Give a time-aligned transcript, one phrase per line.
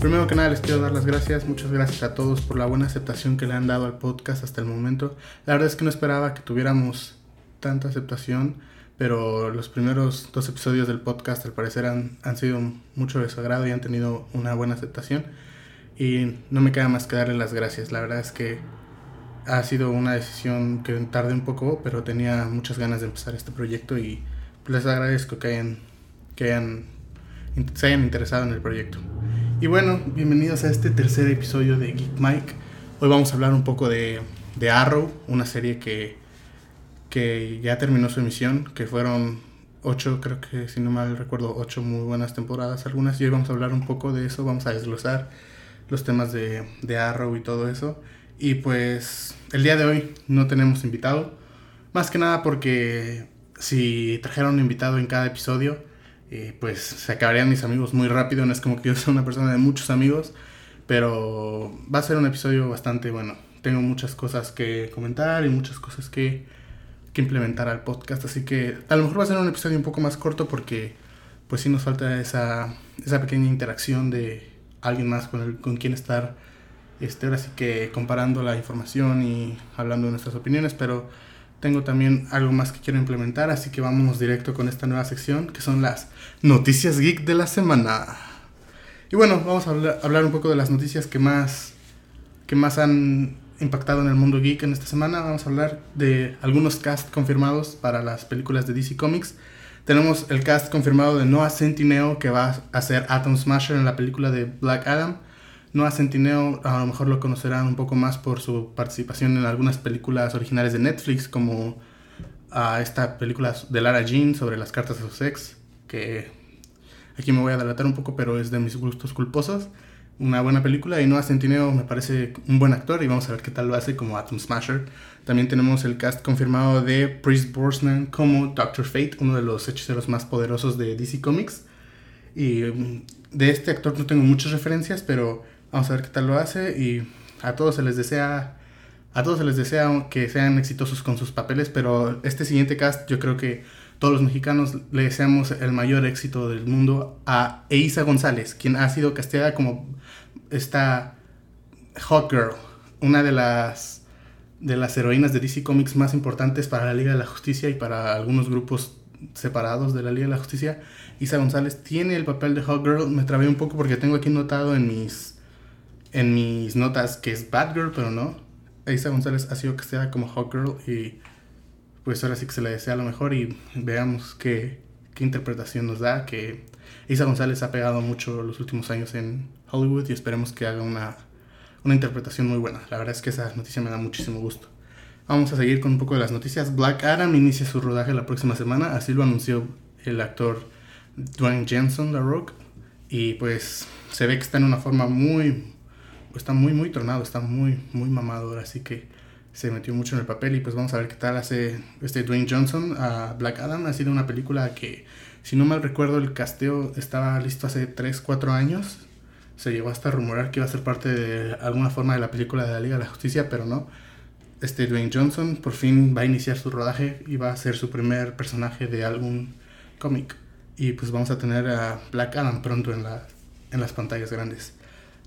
[0.00, 2.86] Primero que nada les quiero dar las gracias, muchas gracias a todos por la buena
[2.86, 5.14] aceptación que le han dado al podcast hasta el momento.
[5.44, 7.18] La verdad es que no esperaba que tuviéramos
[7.60, 8.56] tanta aceptación,
[8.96, 12.60] pero los primeros dos episodios del podcast al parecer han, sido
[12.94, 15.26] mucho de su agrado y han tenido una buena aceptación.
[15.98, 17.92] Y no me queda más que darle las gracias.
[17.92, 18.58] La verdad es que
[19.46, 23.52] ha sido una decisión que tardé un poco, pero tenía muchas ganas de empezar este
[23.52, 24.22] proyecto y
[24.66, 25.78] les agradezco que hayan,
[26.36, 26.97] que hayan,
[27.74, 28.98] se hayan interesado en el proyecto.
[29.60, 32.54] Y bueno, bienvenidos a este tercer episodio de Geek Mike.
[33.00, 34.20] Hoy vamos a hablar un poco de,
[34.70, 36.16] Arrow, una serie que,
[37.10, 39.40] que ya terminó su emisión, que fueron
[39.82, 43.20] ocho, creo que si no mal recuerdo, ocho muy buenas temporadas algunas.
[43.20, 45.30] Y hoy vamos a hablar un poco de eso, vamos a desglosar
[45.88, 48.00] los temas de, de Arrow y todo eso.
[48.38, 51.36] Y pues el día de hoy no tenemos invitado.
[51.92, 53.26] Más que nada porque
[53.58, 55.78] si trajera un invitado en cada episodio,
[56.30, 58.46] eh, pues se acabarían mis amigos muy rápido.
[58.46, 60.32] No es como que yo sea una persona de muchos amigos.
[60.86, 63.36] Pero va a ser un episodio bastante bueno.
[63.62, 66.46] Tengo muchas cosas que comentar y muchas cosas que,
[67.12, 68.24] que implementar al podcast.
[68.24, 70.94] Así que a lo mejor va a ser un episodio un poco más corto porque
[71.48, 75.92] pues sí nos falta esa, esa pequeña interacción de alguien más con, el, con quien
[75.92, 76.36] estar
[77.00, 81.08] este, ahora sí que comparando la información y hablando de nuestras opiniones, pero
[81.60, 85.48] tengo también algo más que quiero implementar, así que vámonos directo con esta nueva sección,
[85.48, 86.08] que son las
[86.42, 88.06] noticias geek de la semana.
[89.10, 91.72] Y bueno, vamos a hablar, un poco de las noticias que más,
[92.46, 95.20] que más han impactado en el mundo geek en esta semana.
[95.20, 99.34] Vamos a hablar de algunos cast confirmados para las películas de DC Comics.
[99.84, 103.96] Tenemos el cast confirmado de Noah Centineo, que va a ser Atom Smasher en la
[103.96, 105.16] película de Black Adam.
[105.72, 109.78] Noah Centineo a lo mejor lo conocerán un poco más por su participación en algunas
[109.78, 111.78] películas originales de Netflix, como
[112.50, 115.56] a esta película de Lara Jean sobre las cartas de su sex,
[115.86, 116.30] que
[117.18, 119.68] aquí me voy a delatar un poco, pero es de mis gustos culposos.
[120.20, 123.42] Una buena película y Noah Centineo me parece un buen actor y vamos a ver
[123.42, 124.86] qué tal lo hace como Atom Smasher.
[125.24, 130.08] También tenemos el cast confirmado de Priest Brosnan como Doctor Fate, uno de los hechiceros
[130.08, 131.66] más poderosos de DC Comics.
[132.34, 136.26] Y mm, de este actor no tengo muchas referencias, pero Vamos a ver qué tal
[136.26, 137.12] lo hace y
[137.42, 138.58] a todos se les desea
[139.14, 143.08] a todos se les desea que sean exitosos con sus papeles, pero este siguiente cast
[143.10, 143.64] yo creo que
[143.98, 148.88] todos los mexicanos le deseamos el mayor éxito del mundo a Eiza González, quien ha
[148.88, 149.92] sido casteada como
[150.50, 151.16] esta
[152.00, 152.52] Hot Girl,
[153.00, 154.02] una de las
[154.60, 157.74] de las heroínas de DC Comics más importantes para la Liga de la Justicia y
[157.74, 158.96] para algunos grupos
[159.34, 160.80] separados de la Liga de la Justicia.
[161.20, 163.08] Isa González tiene el papel de Hot Girl.
[163.08, 165.37] Me trabé un poco porque tengo aquí notado en mis
[166.12, 168.36] en mis notas que es Bad Girl, pero no.
[168.86, 171.20] Isa González ha sido casteada como Hot Girl y
[172.04, 174.80] pues ahora sí que se le desea lo mejor y veamos qué,
[175.14, 176.24] qué interpretación nos da.
[176.24, 176.64] Que
[177.08, 181.16] Isa González ha pegado mucho los últimos años en Hollywood y esperemos que haga una,
[181.84, 182.80] una interpretación muy buena.
[182.90, 184.68] La verdad es que esa noticia me da muchísimo gusto.
[185.26, 186.74] Vamos a seguir con un poco de las noticias.
[186.74, 189.68] Black Adam inicia su rodaje la próxima semana, así lo anunció
[190.04, 190.66] el actor
[191.16, 192.52] Dwayne Jensen, The Rock.
[193.10, 195.74] Y pues se ve que está en una forma muy,
[196.36, 199.08] está muy, muy tronado, está muy, muy mamador, así que
[199.52, 202.22] se metió mucho en el papel y pues vamos a ver qué tal hace este
[202.22, 203.86] Dwayne Johnson a Black Adam.
[203.86, 205.04] Ha sido una película que,
[205.42, 208.98] si no mal recuerdo, el casteo estaba listo hace 3, 4 años.
[209.56, 212.30] Se llegó hasta a rumorar que iba a ser parte de alguna forma de la
[212.30, 213.88] película de la Liga de la Justicia, pero no.
[214.60, 217.90] Este Dwayne Johnson por fin va a iniciar su rodaje y va a ser su
[217.90, 219.54] primer personaje de algún
[219.98, 220.36] cómic.
[220.76, 223.26] Y pues vamos a tener a Black Adam pronto en, la,
[223.72, 224.77] en las pantallas grandes.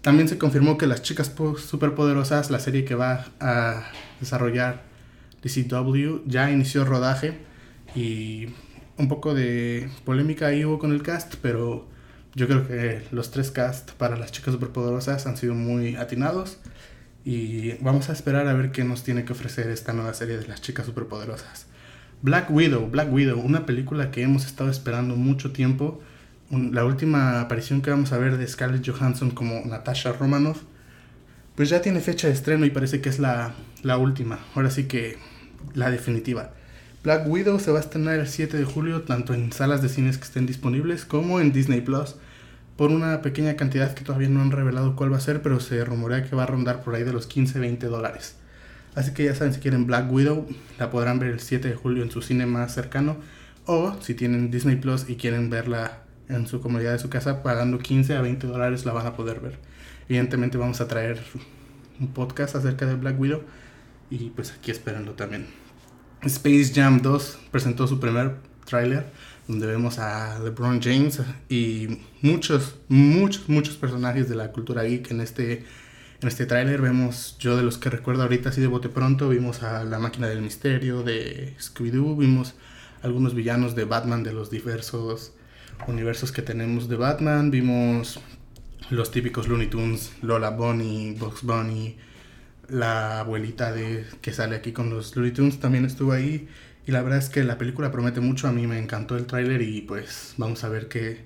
[0.02, 3.84] También se confirmó que Las Chicas Superpoderosas, la serie que va a
[4.20, 4.84] desarrollar
[5.44, 7.38] DCW, ya inició rodaje
[7.96, 8.48] y
[8.98, 11.88] un poco de polémica ahí hubo con el cast, pero
[12.34, 16.58] yo creo que los tres cast para Las Chicas Superpoderosas han sido muy atinados
[17.24, 20.48] y vamos a esperar a ver qué nos tiene que ofrecer esta nueva serie de
[20.48, 21.68] Las Chicas Superpoderosas.
[22.24, 26.02] Black Widow, Black Widow, una película que hemos estado esperando mucho tiempo
[26.52, 30.64] la última aparición que vamos a ver de Scarlett Johansson como Natasha Romanoff,
[31.56, 33.54] pues ya tiene fecha de estreno y parece que es la,
[33.84, 35.18] la última, ahora sí que
[35.74, 36.52] la definitiva.
[37.04, 40.18] Black Widow se va a estrenar el 7 de julio tanto en salas de cines
[40.18, 42.16] que estén disponibles como en Disney Plus
[42.76, 45.84] por una pequeña cantidad que todavía no han revelado cuál va a ser, pero se
[45.84, 48.36] rumorea que va a rondar por ahí de los 15-20 dólares.
[48.96, 50.48] Así que ya saben, si quieren Black Widow,
[50.78, 53.18] la podrán ver el 7 de julio en su cine más cercano.
[53.66, 56.01] O si tienen Disney Plus y quieren verla
[56.32, 59.40] en su comodidad de su casa, pagando 15 a 20 dólares la van a poder
[59.40, 59.60] ver.
[60.08, 61.22] Evidentemente vamos a traer
[62.00, 63.44] un podcast acerca de Black Widow
[64.10, 65.48] y pues aquí esperando también.
[66.24, 68.36] Space Jam 2 presentó su primer
[68.66, 69.06] tráiler
[69.48, 75.22] donde vemos a LeBron James y muchos, muchos, muchos personajes de la cultura geek en
[75.22, 75.66] este,
[76.22, 76.82] en este tráiler.
[76.82, 80.28] Vemos, yo de los que recuerdo ahorita así de bote pronto, vimos a la máquina
[80.28, 82.56] del misterio de Scooby-Doo, vimos
[83.02, 85.34] algunos villanos de Batman de los diversos
[85.88, 88.20] universos que tenemos de Batman, vimos
[88.90, 91.98] los típicos Looney Tunes, Lola Bunny, Bugs Bunny,
[92.68, 96.48] la abuelita de que sale aquí con los Looney Tunes también estuvo ahí.
[96.86, 99.62] Y la verdad es que la película promete mucho, a mí me encantó el tráiler
[99.62, 101.24] y pues vamos a ver qué,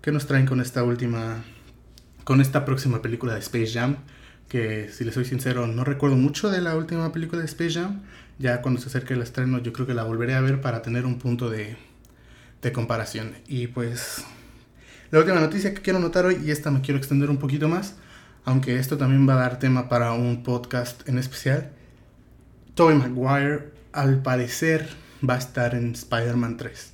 [0.00, 1.42] qué nos traen con esta última,
[2.24, 3.96] con esta próxima película de Space Jam,
[4.48, 8.02] que si les soy sincero no recuerdo mucho de la última película de Space Jam,
[8.38, 11.06] ya cuando se acerque el estreno yo creo que la volveré a ver para tener
[11.06, 11.76] un punto de,
[12.64, 13.34] de comparación.
[13.46, 14.24] Y pues
[15.10, 17.94] la última noticia que quiero notar hoy, y esta me quiero extender un poquito más,
[18.44, 21.70] aunque esto también va a dar tema para un podcast en especial,
[22.74, 24.88] Tobey Maguire al parecer
[25.28, 26.92] va a estar en Spider-Man 3.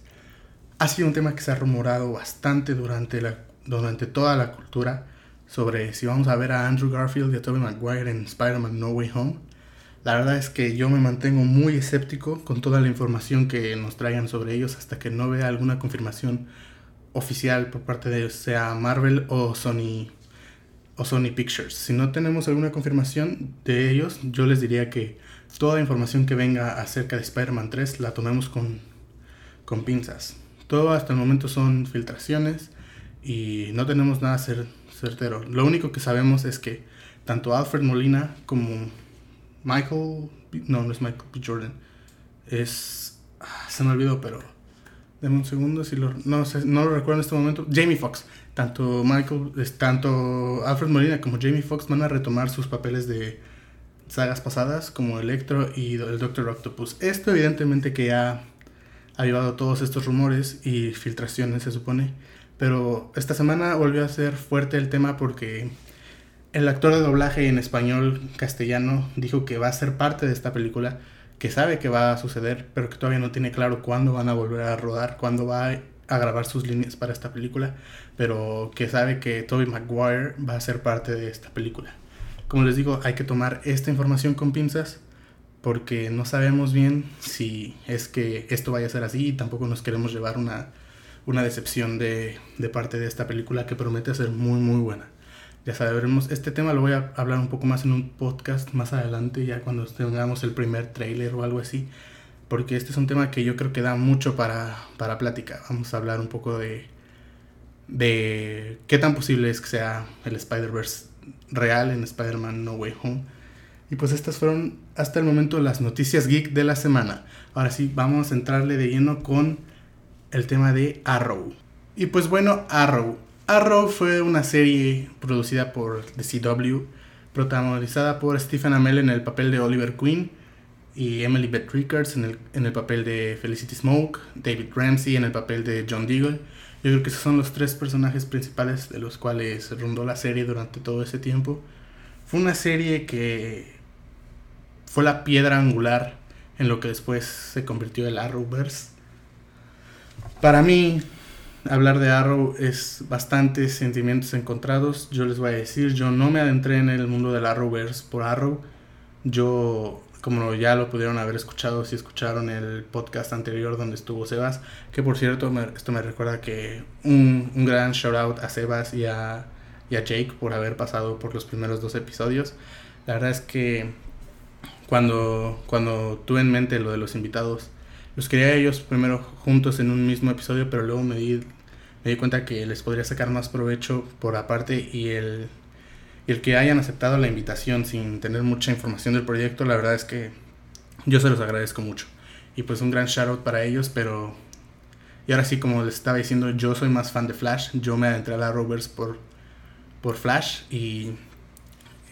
[0.78, 5.06] Ha sido un tema que se ha rumorado bastante durante, la, durante toda la cultura
[5.46, 8.90] sobre si vamos a ver a Andrew Garfield y a Tobey Maguire en Spider-Man No
[8.90, 9.49] Way Home.
[10.02, 13.98] La verdad es que yo me mantengo muy escéptico con toda la información que nos
[13.98, 16.46] traigan sobre ellos hasta que no vea alguna confirmación
[17.12, 20.08] oficial por parte de sea Marvel o Sony
[20.96, 21.74] o Sony Pictures.
[21.74, 25.18] Si no tenemos alguna confirmación de ellos, yo les diría que
[25.58, 28.80] toda información que venga acerca de Spider-Man 3 la tomemos con,
[29.66, 30.36] con pinzas.
[30.66, 32.70] Todo hasta el momento son filtraciones
[33.22, 34.66] y no tenemos nada cer
[34.98, 35.42] certero.
[35.44, 36.84] Lo único que sabemos es que
[37.26, 38.88] tanto Alfred Molina como
[39.64, 40.30] Michael,
[40.66, 41.40] no, no es Michael B.
[41.44, 41.72] Jordan,
[42.46, 44.40] es, ah, se me olvidó, pero
[45.20, 47.66] Deme un segundo, si lo, no, no lo recuerdo en este momento.
[47.70, 48.24] Jamie Foxx.
[48.54, 53.38] Tanto Michael, tanto Alfred Molina como Jamie Foxx van a retomar sus papeles de,
[54.10, 56.96] sagas pasadas como Electro y el Doctor Octopus.
[57.00, 58.42] Esto evidentemente que ha
[59.18, 62.12] llevado todos estos rumores y filtraciones se supone,
[62.58, 65.70] pero esta semana volvió a ser fuerte el tema porque
[66.52, 70.52] el actor de doblaje en español castellano dijo que va a ser parte de esta
[70.52, 70.98] película,
[71.38, 74.34] que sabe que va a suceder, pero que todavía no tiene claro cuándo van a
[74.34, 75.70] volver a rodar, cuándo va
[76.08, 77.76] a grabar sus líneas para esta película,
[78.16, 81.94] pero que sabe que Toby Maguire va a ser parte de esta película.
[82.48, 84.98] Como les digo, hay que tomar esta información con pinzas
[85.62, 89.82] porque no sabemos bien si es que esto vaya a ser así y tampoco nos
[89.82, 90.68] queremos llevar una,
[91.26, 95.06] una decepción de, de, parte de esta película que promete ser muy muy buena.
[95.66, 98.94] Ya sabremos, este tema lo voy a hablar un poco más en un podcast más
[98.94, 101.86] adelante, ya cuando tengamos el primer trailer o algo así,
[102.48, 105.60] porque este es un tema que yo creo que da mucho para, para plática.
[105.68, 106.86] Vamos a hablar un poco de,
[107.88, 111.06] de qué tan posible es que sea el Spider-Verse
[111.50, 113.24] real en Spider-Man No Way Home.
[113.90, 117.24] Y pues estas fueron hasta el momento las noticias geek de la semana.
[117.54, 119.58] Ahora sí, vamos a entrarle de lleno con
[120.30, 121.52] el tema de Arrow.
[121.96, 123.18] Y pues bueno, Arrow.
[123.50, 126.84] Arrow fue una serie producida por The CW,
[127.32, 130.30] protagonizada por Stephen Amell en el papel de Oliver Queen
[130.94, 135.24] y Emily Beth Rickards en el, en el papel de Felicity Smoke, David Ramsey en
[135.24, 136.38] el papel de John Deagle
[136.82, 140.46] yo creo que esos son los tres personajes principales de los cuales rondó la serie
[140.46, 141.60] durante todo ese tiempo.
[142.26, 143.74] Fue una serie que
[144.86, 146.16] fue la piedra angular
[146.58, 148.88] en lo que después se convirtió el Arrowverse.
[150.40, 151.02] Para mí,
[151.68, 155.08] hablar de Arrow es bastantes sentimientos encontrados.
[155.10, 158.22] Yo les voy a decir, yo no me adentré en el mundo del Arrowverse por
[158.22, 158.60] Arrow.
[159.24, 164.60] Yo como ya lo pudieron haber escuchado si escucharon el podcast anterior donde estuvo Sebas,
[164.92, 169.06] que por cierto esto me recuerda que un, un, gran shout out a Sebas y
[169.06, 169.46] a,
[169.88, 172.54] y a Jake por haber pasado por los primeros dos episodios.
[173.06, 173.92] La verdad es que
[174.88, 177.70] cuando, cuando tuve en mente lo de los invitados,
[178.20, 181.40] los quería ellos primero juntos en un mismo episodio, pero luego me di,
[182.04, 185.48] me di cuenta que les podría sacar más provecho por aparte y el
[186.26, 190.04] el que hayan aceptado la invitación sin tener mucha información del proyecto, la verdad es
[190.04, 190.30] que
[191.06, 192.08] yo se los agradezco mucho.
[192.56, 194.34] Y pues un gran shout out para ellos, pero...
[195.26, 197.70] Y ahora sí, como les estaba diciendo, yo soy más fan de Flash.
[197.72, 199.18] Yo me adentré a la Rovers por,
[200.02, 201.12] por Flash y...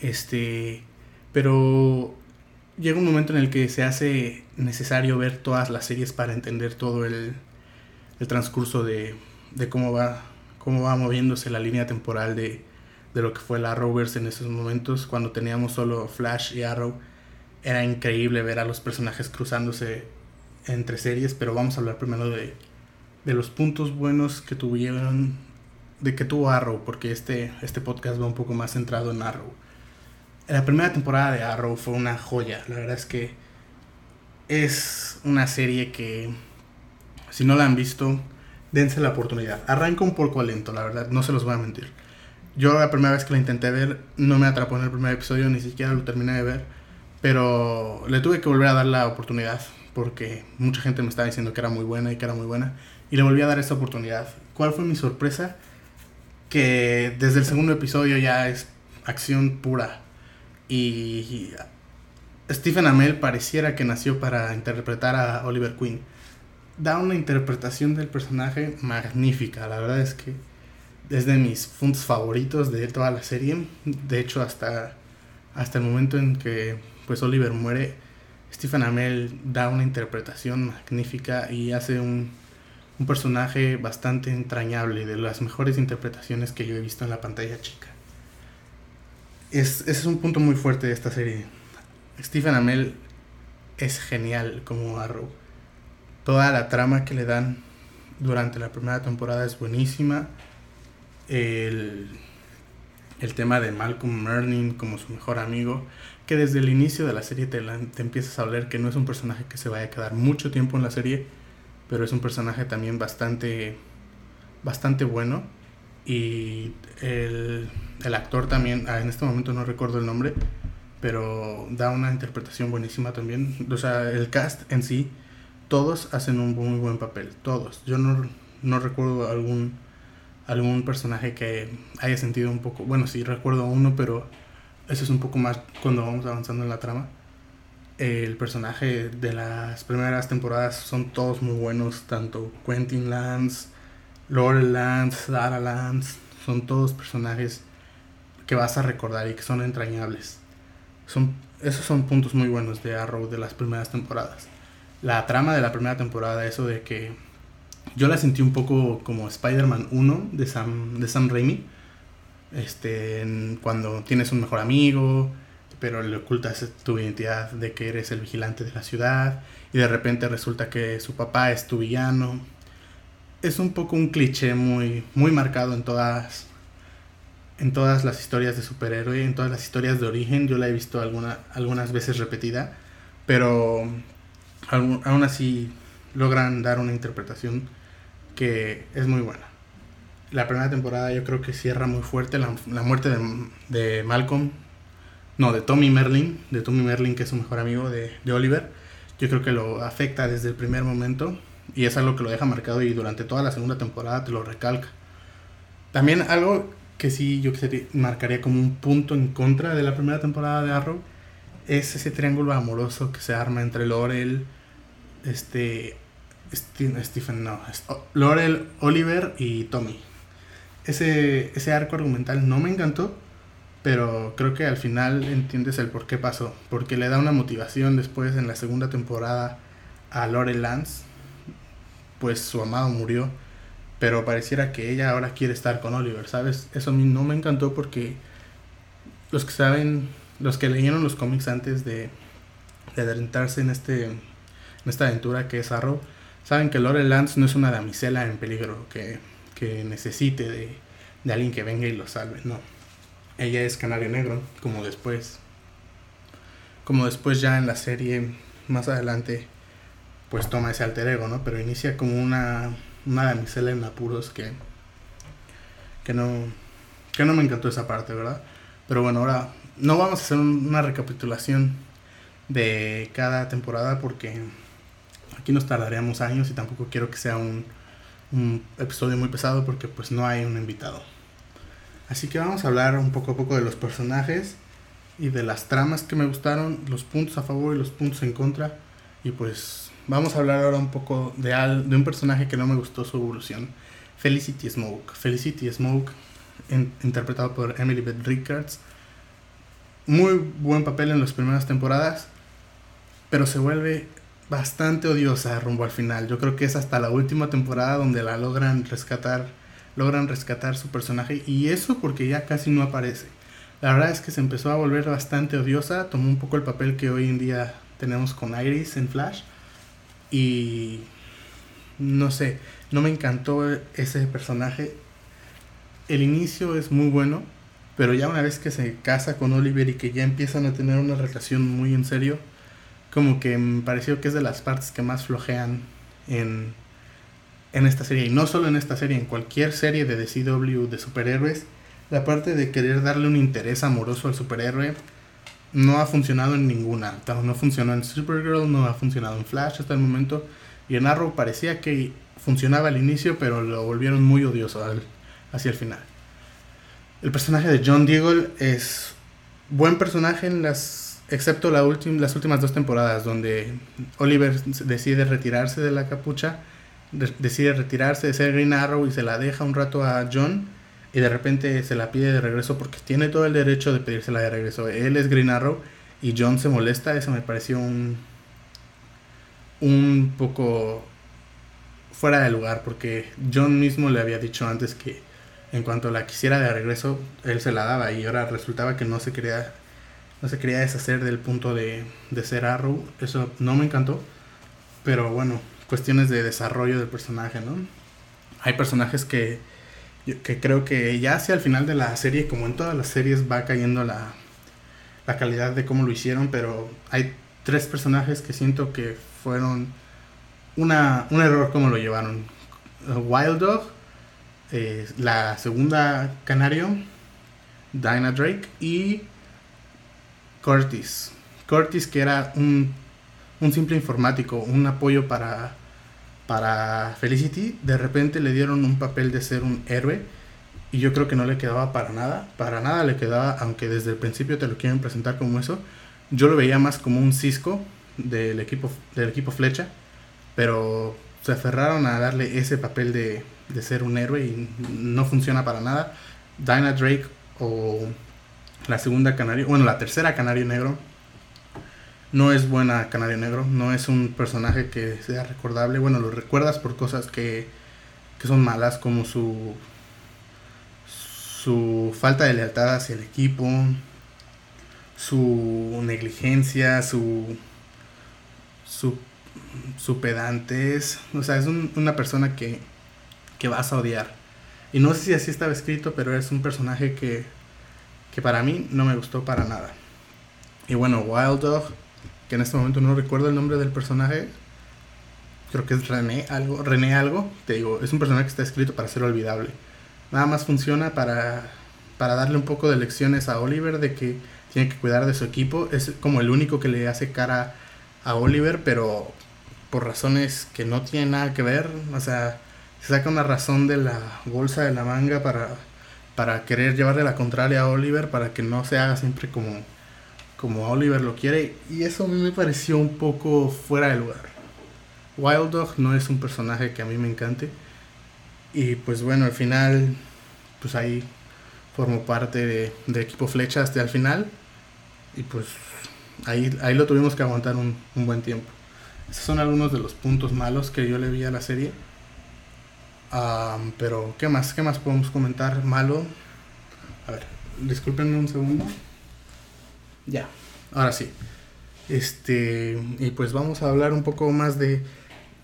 [0.00, 0.82] Este...
[1.32, 2.16] Pero
[2.78, 6.75] llega un momento en el que se hace necesario ver todas las series para entender
[6.75, 7.35] todo el,
[8.20, 9.14] el transcurso de,
[9.54, 10.23] de cómo va
[10.58, 12.62] cómo va moviéndose la línea temporal de,
[13.14, 16.94] de lo que fue la Arrowverse en esos momentos, cuando teníamos solo Flash y Arrow.
[17.62, 20.04] Era increíble ver a los personajes cruzándose
[20.66, 22.54] entre series, pero vamos a hablar primero de,
[23.25, 25.37] de los puntos buenos que tuvieron,
[26.00, 29.50] de que tuvo Arrow, porque este, este podcast va un poco más centrado en Arrow.
[30.49, 33.35] La primera temporada de Arrow fue una joya, la verdad es que
[34.49, 36.31] es una serie que,
[37.28, 38.19] si no la han visto,
[38.73, 39.61] dense la oportunidad.
[39.67, 41.93] Arranca un poco lento, la verdad, no se los voy a mentir.
[42.57, 45.50] Yo la primera vez que la intenté ver no me atrapó en el primer episodio,
[45.50, 46.64] ni siquiera lo terminé de ver,
[47.21, 49.61] pero le tuve que volver a dar la oportunidad
[49.93, 52.73] porque mucha gente me estaba diciendo que era muy buena y que era muy buena
[53.11, 54.26] y le volví a dar esta oportunidad.
[54.55, 55.57] ¿Cuál fue mi sorpresa?
[56.49, 58.67] Que desde el segundo episodio ya es
[59.05, 60.07] acción pura
[60.68, 61.52] y
[62.50, 66.00] Stephen Amell pareciera que nació para interpretar a Oliver Queen.
[66.78, 70.34] Da una interpretación del personaje magnífica, la verdad es que
[71.10, 73.66] es de mis puntos favoritos de toda la serie.
[73.84, 74.94] De hecho, hasta,
[75.54, 77.94] hasta el momento en que pues Oliver muere,
[78.52, 82.30] Stephen Amell da una interpretación magnífica y hace un,
[82.98, 87.60] un personaje bastante entrañable, de las mejores interpretaciones que yo he visto en la pantalla
[87.60, 87.88] chica.
[89.50, 91.47] Es, ese es un punto muy fuerte de esta serie
[92.23, 92.95] Stephen Amell
[93.78, 95.28] es genial como Arrow.
[96.25, 97.59] Toda la trama que le dan
[98.19, 100.28] durante la primera temporada es buenísima.
[101.28, 102.09] El,
[103.21, 105.87] el tema de Malcolm Merlin como su mejor amigo,
[106.26, 108.97] que desde el inicio de la serie te, te empiezas a hablar que no es
[108.97, 111.26] un personaje que se vaya a quedar mucho tiempo en la serie,
[111.88, 113.76] pero es un personaje también bastante,
[114.64, 115.45] bastante bueno.
[116.05, 117.69] Y el,
[118.05, 120.35] el actor también, ah, en este momento no recuerdo el nombre,
[121.00, 123.67] pero da una interpretación buenísima también.
[123.71, 125.11] O sea, el cast en sí,
[125.69, 127.83] todos hacen un muy buen papel, todos.
[127.87, 128.28] Yo no,
[128.62, 129.75] no recuerdo algún,
[130.47, 134.26] algún personaje que haya sentido un poco, bueno, sí recuerdo uno, pero
[134.88, 137.09] eso es un poco más cuando vamos avanzando en la trama.
[137.99, 143.69] El personaje de las primeras temporadas son todos muy buenos, tanto Quentin Lance,
[144.28, 147.62] Laurel Lance, Dara Lance, son todos personajes
[148.49, 150.38] que vas a recordar y que son entrañables.
[151.07, 154.49] Son, esos son puntos muy buenos de Arrow de las primeras temporadas.
[155.02, 157.12] La trama de la primera temporada, eso de que
[157.95, 161.62] yo la sentí un poco como Spider-Man 1 de Sam, de Sam Raimi.
[162.52, 165.31] Este, cuando tienes un mejor amigo,
[165.78, 169.43] pero le ocultas tu identidad de que eres el vigilante de la ciudad
[169.75, 172.40] y de repente resulta que su papá es tu villano.
[173.43, 176.48] Es un poco un cliché muy, muy marcado en todas
[177.58, 180.72] en todas las historias de superhéroe, en todas las historias de origen, yo la he
[180.72, 182.76] visto alguna, algunas veces repetida,
[183.26, 183.88] pero
[184.68, 185.70] aún, así
[186.14, 187.68] logran dar una interpretación
[188.36, 189.42] que es muy buena.
[190.30, 192.50] La primera temporada yo creo que cierra muy fuerte la,
[192.82, 193.18] muerte de,
[193.68, 194.52] de, Malcolm,
[195.36, 198.70] no, de Tommy Merlin, de Tommy Merlin que es su mejor amigo de, de Oliver.
[199.18, 201.36] Yo creo que lo afecta desde el primer momento
[201.74, 204.44] y es algo que lo deja marcado y durante toda la segunda temporada te lo
[204.44, 204.88] recalca.
[205.92, 207.52] También algo que sí yo
[207.95, 211.00] marcaría como un punto en contra de la primera temporada de Arrow
[211.69, 214.47] es ese triángulo amoroso que se arma entre Laurel,
[215.25, 215.97] este,
[216.52, 217.61] Stephen, no,
[218.14, 220.00] Laurel, Oliver y Tommy.
[220.87, 223.14] Ese, ese arco argumental no me encantó,
[223.83, 227.97] pero creo que al final entiendes el por qué pasó, porque le da una motivación
[227.97, 229.59] después en la segunda temporada
[230.11, 231.02] a Laurel Lance,
[232.19, 233.28] pues su amado murió
[233.99, 236.69] pero pareciera que ella ahora quiere estar con Oliver, ¿sabes?
[236.75, 238.14] Eso a mí no me encantó porque
[239.31, 240.09] los que saben,
[240.40, 242.11] los que leyeron los cómics antes de,
[242.95, 244.21] de adentrarse en, este, en
[244.87, 246.00] esta aventura que es Arrow,
[246.45, 249.19] saben que Lore Lance no es una damisela en peligro que,
[249.55, 250.76] que necesite de,
[251.25, 252.61] de alguien que venga y lo salve, no.
[253.37, 255.38] Ella es Canario Negro, como después.
[256.85, 258.35] Como después ya en la serie,
[258.67, 259.47] más adelante,
[260.31, 261.45] pues toma ese alter ego, ¿no?
[261.45, 262.75] Pero inicia como una
[263.08, 264.52] una damisela en apuros que,
[266.04, 266.28] que, no,
[267.12, 268.42] que no me encantó esa parte, ¿verdad?
[268.86, 271.76] Pero bueno, ahora no vamos a hacer una recapitulación
[272.48, 274.40] de cada temporada porque
[275.38, 277.64] aquí nos tardaríamos años y tampoco quiero que sea un,
[278.32, 281.02] un episodio muy pesado porque pues no hay un invitado.
[282.08, 284.56] Así que vamos a hablar un poco a poco de los personajes
[285.18, 288.32] y de las tramas que me gustaron, los puntos a favor y los puntos en
[288.32, 288.78] contra.
[289.24, 292.74] Y pues Vamos a hablar ahora un poco de, de un personaje que no me
[292.76, 293.68] gustó su evolución.
[294.16, 295.12] Felicity Smoke.
[295.12, 296.10] Felicity Smoke,
[297.02, 298.80] interpretado por Emily Beth Rickards.
[300.06, 302.28] Muy buen papel en las primeras temporadas,
[303.28, 304.08] pero se vuelve
[304.48, 306.26] bastante odiosa rumbo al final.
[306.26, 309.48] Yo creo que es hasta la última temporada donde la logran rescatar,
[309.94, 313.26] logran rescatar su personaje y eso porque ya casi no aparece.
[313.82, 316.96] La verdad es que se empezó a volver bastante odiosa, tomó un poco el papel
[316.96, 319.42] que hoy en día tenemos con Iris en Flash
[320.30, 321.00] y
[321.99, 322.58] no sé,
[322.90, 324.94] no me encantó ese personaje.
[326.08, 327.42] El inicio es muy bueno,
[327.97, 330.99] pero ya una vez que se casa con Oliver y que ya empiezan a tener
[330.99, 332.38] una relación muy en serio,
[333.12, 335.80] como que me pareció que es de las partes que más flojean
[336.28, 336.73] en,
[337.73, 338.26] en esta serie.
[338.26, 341.64] Y no solo en esta serie, en cualquier serie de DCW de superhéroes.
[342.11, 344.94] La parte de querer darle un interés amoroso al superhéroe
[345.72, 347.14] no ha funcionado en ninguna.
[347.44, 350.46] No funcionó en Supergirl, no ha funcionado en Flash hasta el momento.
[350.88, 354.84] Y en Arrow parecía que funcionaba al inicio, pero lo volvieron muy odioso
[355.52, 355.98] hacia el final.
[357.20, 359.12] El personaje de John Deagle es
[359.70, 363.75] buen personaje en las excepto la las últimas dos temporadas donde
[364.16, 366.60] Oliver decide retirarse de la capucha,
[367.12, 370.68] decide retirarse de ser Green Arrow y se la deja un rato a John
[371.12, 374.40] y de repente se la pide de regreso porque tiene todo el derecho de pedírsela
[374.40, 374.88] de regreso.
[374.88, 375.80] Él es Green Arrow
[376.20, 378.18] y John se molesta, eso me pareció un
[379.80, 381.04] un poco
[382.12, 385.22] fuera de lugar porque John mismo le había dicho antes que
[385.72, 389.20] en cuanto la quisiera de regreso él se la daba y ahora resultaba que no
[389.20, 389.72] se quería
[390.42, 393.04] no se quería deshacer del punto de, de ser Arrow.
[393.20, 394.22] Eso no me encantó
[395.04, 397.76] pero bueno cuestiones de desarrollo del personaje no
[398.62, 399.60] hay personajes que
[400.37, 403.50] que creo que ya hacia el final de la serie como en todas las series
[403.50, 404.32] va cayendo la
[405.26, 409.88] la calidad de cómo lo hicieron pero hay tres personajes que siento que fueron
[410.76, 412.44] una, un error como lo llevaron.
[413.06, 413.90] Wild Dog,
[414.73, 416.88] eh, la segunda Canario,
[417.92, 419.20] Dinah Drake y
[420.62, 421.32] Curtis.
[421.68, 422.94] Curtis que era un,
[423.61, 425.75] un simple informático, un apoyo para,
[426.49, 430.23] para Felicity, de repente le dieron un papel de ser un héroe
[430.90, 434.12] y yo creo que no le quedaba para nada, para nada le quedaba, aunque desde
[434.12, 435.78] el principio te lo quieren presentar como eso,
[436.31, 437.81] yo lo veía más como un Cisco
[438.17, 439.88] del equipo, del equipo Flecha,
[440.57, 445.67] pero se aferraron a darle ese papel de, de ser un héroe y no funciona
[445.67, 446.15] para nada.
[446.56, 447.26] Dinah Drake
[447.61, 448.08] o
[448.87, 450.97] la segunda canario, bueno, la tercera canario negro,
[452.32, 455.99] no es buena canario negro, no es un personaje que sea recordable.
[455.99, 457.69] Bueno, lo recuerdas por cosas que,
[458.41, 459.75] que son malas, como su,
[461.06, 463.67] su falta de lealtad hacia el equipo,
[465.17, 467.56] su negligencia, su
[468.88, 469.19] su,
[469.99, 471.21] su pedantes.
[471.34, 472.80] O sea, es una persona que,
[473.58, 474.34] que vas a odiar.
[474.93, 477.45] Y no sé si así estaba escrito, pero es un personaje que,
[478.34, 479.91] que para mí no me gustó para nada.
[480.88, 481.93] Y bueno, Wild Dog,
[482.49, 484.49] que en este momento no recuerdo el nombre del personaje.
[485.71, 486.82] Creo que es René algo.
[486.82, 487.50] René algo.
[487.67, 489.71] Te digo, es un personaje que está escrito para ser olvidable.
[490.30, 491.71] Nada más funciona para,
[492.17, 494.37] para darle un poco de lecciones a Oliver de que
[494.73, 495.89] tiene que cuidar de su equipo.
[495.93, 497.75] Es como el único que le hace cara
[498.25, 499.30] a Oliver, pero
[499.91, 501.89] por razones que no tienen nada que ver.
[502.15, 502.58] O sea,
[503.00, 505.69] se saca una razón de la bolsa de la manga para,
[506.34, 509.82] para querer llevarle la contraria a Oliver, para que no se haga siempre como,
[510.58, 511.75] como Oliver lo quiere.
[511.88, 514.49] Y eso a mí me pareció un poco fuera de lugar.
[515.38, 517.71] Wild Dog no es un personaje que a mí me encante.
[518.75, 520.14] Y pues bueno, al final,
[520.82, 521.23] pues ahí
[521.97, 524.47] formó parte de, equipo flecha hasta el final.
[525.36, 525.66] Y pues
[526.44, 528.68] ahí, ahí lo tuvimos que aguantar un, buen tiempo.
[529.30, 531.92] Esos son algunos de los puntos malos que yo le vi a la serie.
[533.97, 534.75] pero, ¿qué más?
[534.75, 536.25] ¿Qué más podemos comentar malo?
[537.28, 537.44] A ver,
[537.80, 538.84] discúlpenme un segundo.
[540.28, 540.49] Ya,
[540.93, 541.30] ahora sí.
[542.08, 545.02] Este, y pues vamos a hablar un poco más de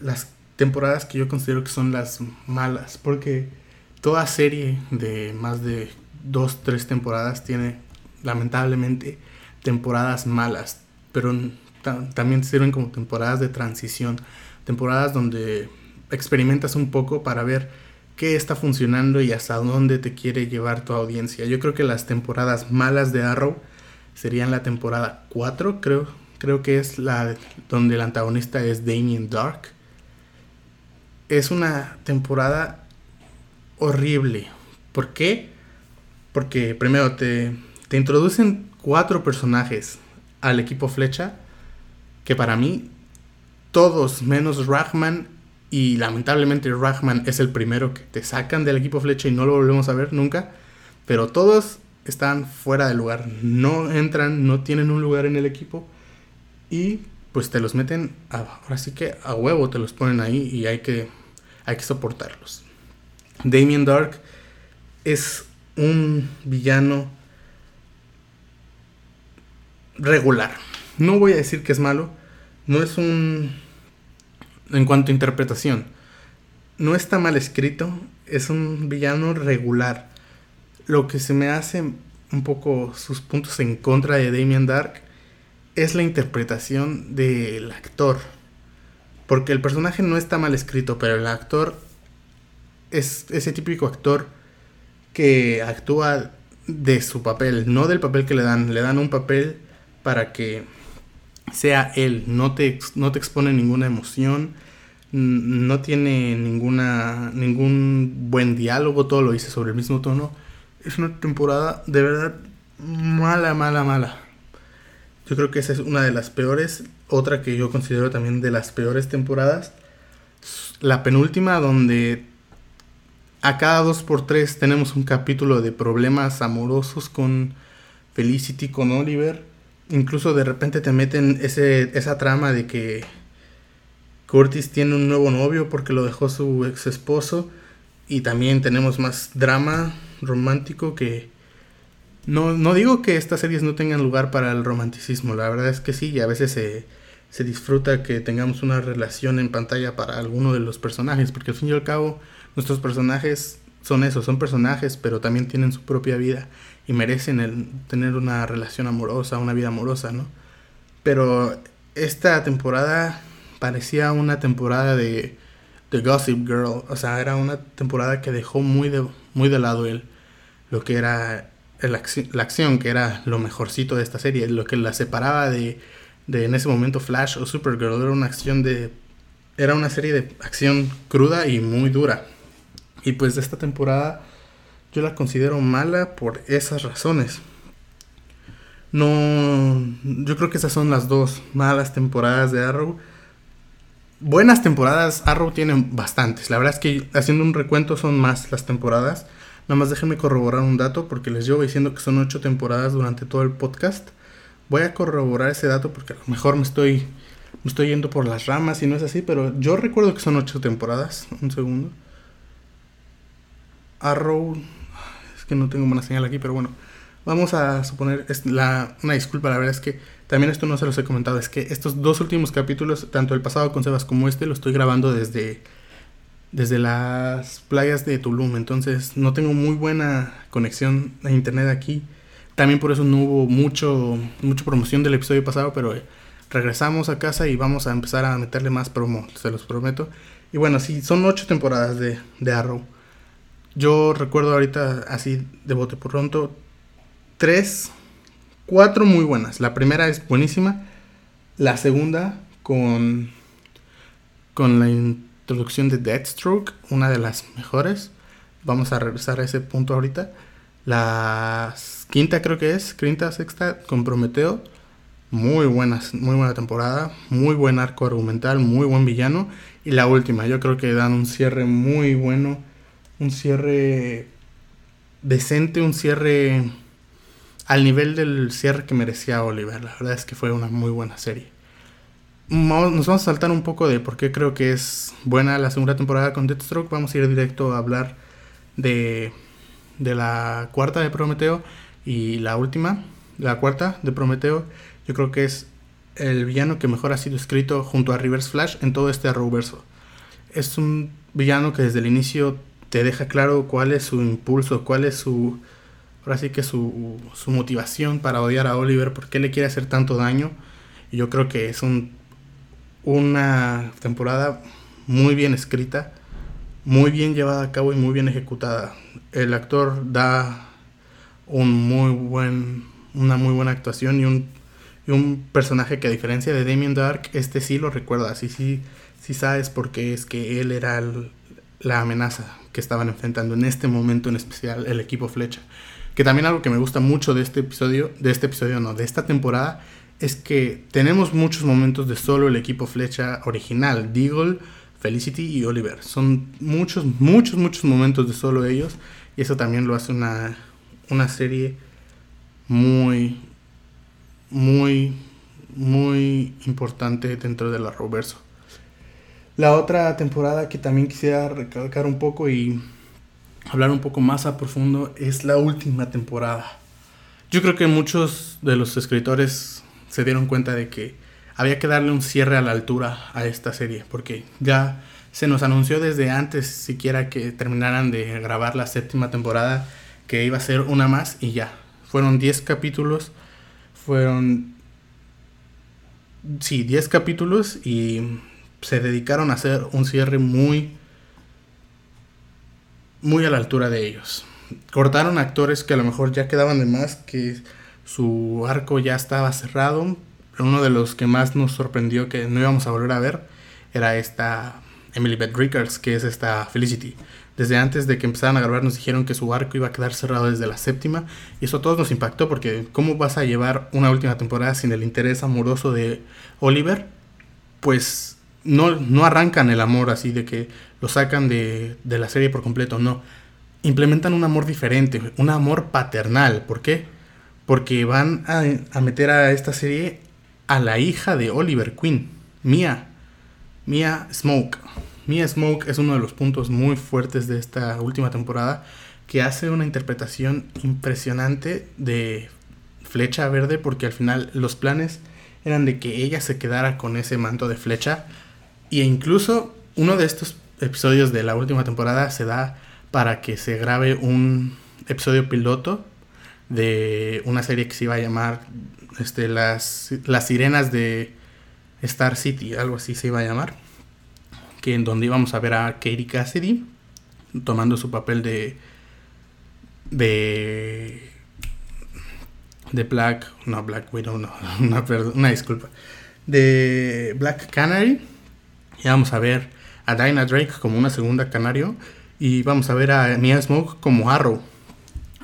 [0.00, 2.98] las temporadas que yo considero que son las malas.
[2.98, 3.48] Porque
[4.00, 5.90] toda serie de más de
[6.24, 7.77] dos, tres temporadas tiene,
[8.22, 9.18] lamentablemente,
[9.62, 10.81] temporadas malas,
[11.12, 11.35] pero
[12.14, 14.16] también sirven como temporadas de transición,
[14.64, 15.68] temporadas donde
[16.11, 17.70] experimentas un poco para ver
[18.16, 21.44] qué está funcionando y hasta dónde te quiere llevar tu audiencia.
[21.44, 23.57] Yo creo que las temporadas malas de Arrow
[24.14, 26.07] serían la temporada 4, creo,
[26.38, 27.35] creo que es la
[27.68, 29.68] donde el antagonista es Damien Dark.
[31.29, 32.85] Es una temporada
[33.79, 34.48] horrible.
[34.92, 35.50] ¿Por qué?
[36.33, 37.57] Porque primero te,
[37.88, 39.98] te introducen cuatro personajes
[40.40, 41.37] al equipo flecha
[42.24, 42.90] que para mí
[43.70, 45.29] todos menos Rachman
[45.70, 49.55] y lamentablemente Rachman es el primero que te sacan del equipo flecha y no lo
[49.55, 50.53] volvemos a ver nunca,
[51.07, 51.79] pero todos
[52.11, 55.87] están fuera de lugar, no entran, no tienen un lugar en el equipo
[56.71, 57.01] y
[57.33, 60.81] pues te los meten, ahora sí que a huevo te los ponen ahí y hay
[60.81, 61.09] que,
[61.64, 62.62] hay que soportarlos.
[63.43, 64.21] Damien Dark
[65.05, 65.45] es
[65.77, 67.11] un villano
[69.99, 70.55] regular.
[70.99, 72.11] No voy a decir que es malo.
[72.67, 73.53] No es un...
[74.71, 75.87] En cuanto a interpretación.
[76.79, 77.93] No está mal escrito.
[78.27, 80.11] Es un villano regular.
[80.87, 81.83] Lo que se me hace
[82.33, 85.01] un poco sus puntos en contra de Damien Dark
[85.77, 88.18] es la interpretación del actor.
[89.27, 91.81] Porque el personaje no está mal escrito, pero el actor
[92.90, 94.29] es ese típico actor
[95.12, 96.33] que actúa
[96.66, 98.75] de su papel, no del papel que le dan.
[98.75, 99.57] Le dan un papel
[100.03, 100.64] para que
[101.53, 104.55] sea él, no te, no te expone ninguna emoción,
[105.12, 110.33] no tiene ninguna, ningún buen diálogo, todo lo dice sobre el mismo tono.
[110.85, 112.35] Es una temporada de verdad
[112.79, 114.16] mala, mala, mala.
[115.27, 116.85] Yo creo que esa es una de las peores.
[117.09, 119.73] Otra que yo considero también de las peores temporadas.
[120.81, 122.27] La penúltima donde
[123.40, 127.55] a cada dos por tres tenemos un capítulo de problemas amorosos con
[128.12, 129.42] Felicity, con Oliver.
[129.90, 133.05] Incluso de repente te meten ese, esa trama de que
[134.27, 137.51] Curtis tiene un nuevo novio porque lo dejó su ex esposo.
[138.07, 141.29] Y también tenemos más drama romántico que
[142.27, 145.81] no, no digo que estas series no tengan lugar para el romanticismo, la verdad es
[145.81, 146.87] que sí, y a veces se,
[147.31, 151.57] se disfruta que tengamos una relación en pantalla para alguno de los personajes, porque al
[151.57, 152.20] fin y al cabo
[152.57, 156.48] nuestros personajes son eso, son personajes, pero también tienen su propia vida
[156.87, 160.27] y merecen el, tener una relación amorosa, una vida amorosa, ¿no?
[161.03, 161.61] Pero
[161.94, 163.20] esta temporada
[163.59, 165.37] parecía una temporada de,
[165.90, 169.87] de Gossip Girl, o sea, era una temporada que dejó muy de, muy de lado
[169.87, 170.05] el,
[170.70, 174.92] lo que era la acción, que era lo mejorcito de esta serie, lo que la
[174.92, 175.81] separaba de,
[176.27, 178.90] de en ese momento Flash o Supergirl, era una acción de
[179.57, 182.27] era una serie de acción cruda y muy dura.
[183.05, 184.23] Y pues de esta temporada
[184.92, 187.40] yo la considero mala por esas razones.
[188.90, 192.99] No, yo creo que esas son las dos malas temporadas de Arrow.
[194.26, 196.48] Buenas temporadas, Arrow tiene bastantes.
[196.48, 199.26] La verdad es que haciendo un recuento son más las temporadas.
[199.68, 203.26] Nada más déjenme corroborar un dato porque les llevo diciendo que son ocho temporadas durante
[203.26, 204.08] todo el podcast.
[204.70, 207.06] Voy a corroborar ese dato porque a lo mejor me estoy,
[207.64, 210.37] me estoy yendo por las ramas y no es así, pero yo recuerdo que son
[210.37, 211.28] ocho temporadas.
[211.42, 211.90] Un segundo.
[214.00, 214.56] Arrow.
[215.37, 216.70] Es que no tengo buena señal aquí, pero bueno.
[217.26, 220.87] Vamos a suponer, es la, una disculpa, la verdad es que también esto no se
[220.87, 224.28] los he comentado, es que estos dos últimos capítulos, tanto el pasado con Sebas como
[224.28, 225.62] este, lo estoy grabando desde
[226.54, 232.02] desde las playas de Tulum, entonces no tengo muy buena conexión a internet aquí.
[232.54, 236.04] También por eso no hubo mucho mucha promoción del episodio pasado, pero eh,
[236.50, 240.08] regresamos a casa y vamos a empezar a meterle más promo, se los prometo.
[240.52, 242.82] Y bueno, sí, son ocho temporadas de, de Arrow.
[243.74, 246.56] Yo recuerdo ahorita así de bote por pronto
[247.37, 247.90] tres,
[248.66, 249.61] cuatro muy buenas.
[249.61, 250.83] La primera es buenísima,
[251.57, 253.31] la segunda con
[254.55, 258.11] con la introducción de Deathstroke, una de las mejores.
[258.62, 260.31] Vamos a regresar a ese punto ahorita.
[260.87, 261.74] La
[262.11, 264.62] quinta creo que es, quinta, sexta, con Prometeo.
[265.31, 269.48] Muy buenas, muy buena temporada, muy buen arco argumental, muy buen villano.
[269.85, 272.59] Y la última, yo creo que dan un cierre muy bueno,
[273.18, 274.29] un cierre
[275.22, 276.70] decente, un cierre
[277.66, 279.83] al nivel del cierre que merecía Oliver.
[279.83, 281.55] La verdad es que fue una muy buena serie
[282.48, 285.96] nos vamos a saltar un poco de por qué creo que es buena la segunda
[285.96, 286.90] temporada con Deathstroke.
[286.90, 288.16] Vamos a ir directo a hablar
[288.77, 289.33] de,
[289.98, 291.62] de la cuarta de Prometeo
[292.05, 293.03] y la última,
[293.38, 294.64] la cuarta de Prometeo.
[295.07, 295.66] Yo creo que es
[296.16, 299.83] el villano que mejor ha sido escrito junto a Reverse Flash en todo este Arrowverso.
[300.53, 302.59] Es un villano que desde el inicio
[302.90, 305.59] te deja claro cuál es su impulso, cuál es su.
[306.24, 309.87] Ahora sí que su, su motivación para odiar a Oliver, por qué le quiere hacer
[309.87, 310.50] tanto daño.
[311.12, 312.12] Yo creo que es un
[313.04, 314.62] una temporada
[315.06, 316.12] muy bien escrita,
[316.84, 318.94] muy bien llevada a cabo y muy bien ejecutada.
[319.32, 320.68] El actor da
[321.46, 322.84] un muy buen,
[323.14, 324.46] una muy buena actuación y un,
[325.06, 328.80] y un personaje que a diferencia de Damien Dark, este sí lo recuerda, sí, sí,
[329.20, 331.02] sí sabes porque es que él era
[331.80, 335.60] la amenaza que estaban enfrentando en este momento en especial el equipo Flecha.
[336.14, 339.05] Que también algo que me gusta mucho de este episodio, de este episodio no, de
[339.05, 339.85] esta temporada,
[340.20, 344.59] es que tenemos muchos momentos de solo el equipo flecha original, Deagle,
[345.00, 346.03] Felicity y Oliver.
[346.03, 348.94] Son muchos, muchos, muchos momentos de solo ellos
[349.37, 350.57] y eso también lo hace una,
[351.11, 351.77] una serie
[352.68, 353.40] muy,
[354.50, 355.12] muy,
[355.77, 357.92] muy importante dentro de la.
[359.57, 362.81] La otra temporada que también quisiera recalcar un poco y
[363.70, 366.79] hablar un poco más a profundo es la última temporada.
[367.50, 371.14] Yo creo que muchos de los escritores se dieron cuenta de que
[371.57, 375.62] había que darle un cierre a la altura a esta serie, porque ya se nos
[375.62, 379.87] anunció desde antes siquiera que terminaran de grabar la séptima temporada
[380.27, 381.72] que iba a ser una más y ya.
[382.07, 383.33] Fueron 10 capítulos,
[384.05, 384.74] fueron
[386.61, 388.38] sí, 10 capítulos y
[388.81, 390.92] se dedicaron a hacer un cierre muy
[393.24, 394.44] muy a la altura de ellos.
[394.92, 397.56] Cortaron actores que a lo mejor ya quedaban de más, que
[398.04, 400.16] su arco ya estaba cerrado.
[400.58, 403.40] Uno de los que más nos sorprendió que no íbamos a volver a ver
[403.92, 404.80] era esta
[405.14, 407.16] Emily Beth Rickards, que es esta Felicity.
[407.56, 410.12] Desde antes de que empezaran a grabar nos dijeron que su arco iba a quedar
[410.12, 411.24] cerrado desde la séptima
[411.60, 414.92] y eso a todos nos impactó porque ¿cómo vas a llevar una última temporada sin
[414.92, 416.20] el interés amoroso de
[416.58, 417.06] Oliver?
[417.78, 418.34] Pues
[418.64, 420.68] no, no arrancan el amor así de que
[421.00, 423.22] lo sacan de, de la serie por completo, no.
[423.83, 426.64] Implementan un amor diferente, un amor paternal.
[426.66, 427.05] ¿Por qué?
[427.66, 430.20] Porque van a, a meter a esta serie
[430.66, 432.31] a la hija de Oliver Queen,
[432.62, 433.09] Mia.
[433.87, 434.79] Mia Smoke.
[435.27, 438.85] Mia Smoke es uno de los puntos muy fuertes de esta última temporada
[439.27, 442.48] que hace una interpretación impresionante de
[443.03, 445.20] Flecha Verde porque al final los planes
[445.64, 448.27] eran de que ella se quedara con ese manto de flecha
[448.90, 452.79] y incluso uno de estos episodios de la última temporada se da
[453.11, 454.77] para que se grabe un
[455.09, 456.05] episodio piloto
[456.68, 458.61] de una serie que se iba a llamar
[459.20, 461.33] este, las, las sirenas de
[462.03, 463.75] Star City, algo así se iba a llamar,
[464.81, 466.85] que en donde íbamos a ver a Katie Cassidy
[467.64, 468.77] tomando su papel de
[470.11, 471.31] de
[472.92, 475.88] de Black, no Black Widow, no, una, una disculpa,
[476.47, 478.20] de Black Canary
[479.11, 479.69] vamos a ver
[480.07, 481.97] a Dinah Drake como una segunda canario
[482.38, 484.61] y vamos a ver a Mia Smoke como Arrow.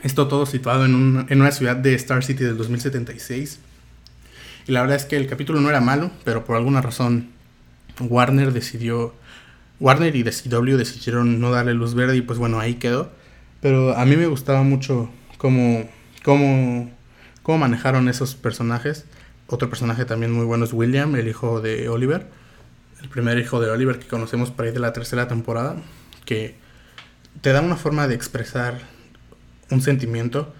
[0.03, 3.61] Esto todo situado en, una ciudad de Star City del 2076.
[4.67, 7.29] Y la verdad es que el capítulo no era malo, pero por alguna razón
[8.01, 9.15] Warner decidió.
[9.79, 13.11] Warner y CW decidieron no darle luz verde y pues bueno, ahí quedó.
[13.61, 15.89] Pero a mí me gustaba mucho cómo,
[16.23, 16.91] cómo,
[17.43, 19.05] cómo manejaron esos personajes.
[19.47, 22.27] Otro personaje también muy bueno es William, el hijo de Oliver.
[23.03, 25.77] El primer hijo de Oliver que conocemos por ahí de la tercera temporada.
[26.25, 26.55] Que
[27.41, 28.81] te da una forma de expresar
[29.71, 30.53] un sentimiento.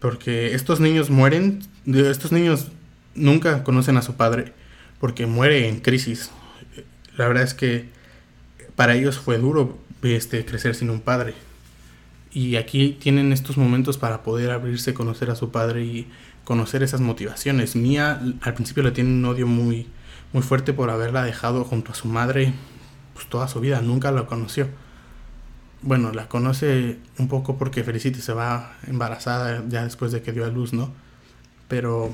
[0.00, 1.60] Porque estos niños mueren.
[1.86, 2.68] Estos niños
[3.14, 4.52] nunca conocen a su padre
[5.00, 6.30] porque muere en crisis.
[7.16, 7.88] La verdad es que
[8.76, 11.34] para ellos fue duro este, crecer sin un padre.
[12.32, 16.08] Y aquí tienen estos momentos para poder abrirse, conocer a su padre y
[16.44, 17.74] conocer esas motivaciones.
[17.74, 19.86] Mía al principio le tiene un odio muy,
[20.32, 22.52] muy fuerte por haberla dejado junto a su madre
[23.14, 24.68] pues, toda su vida, nunca la conoció.
[25.82, 30.44] Bueno, la conoce un poco porque Felicity se va embarazada ya después de que dio
[30.44, 30.92] a luz, ¿no?
[31.68, 32.12] Pero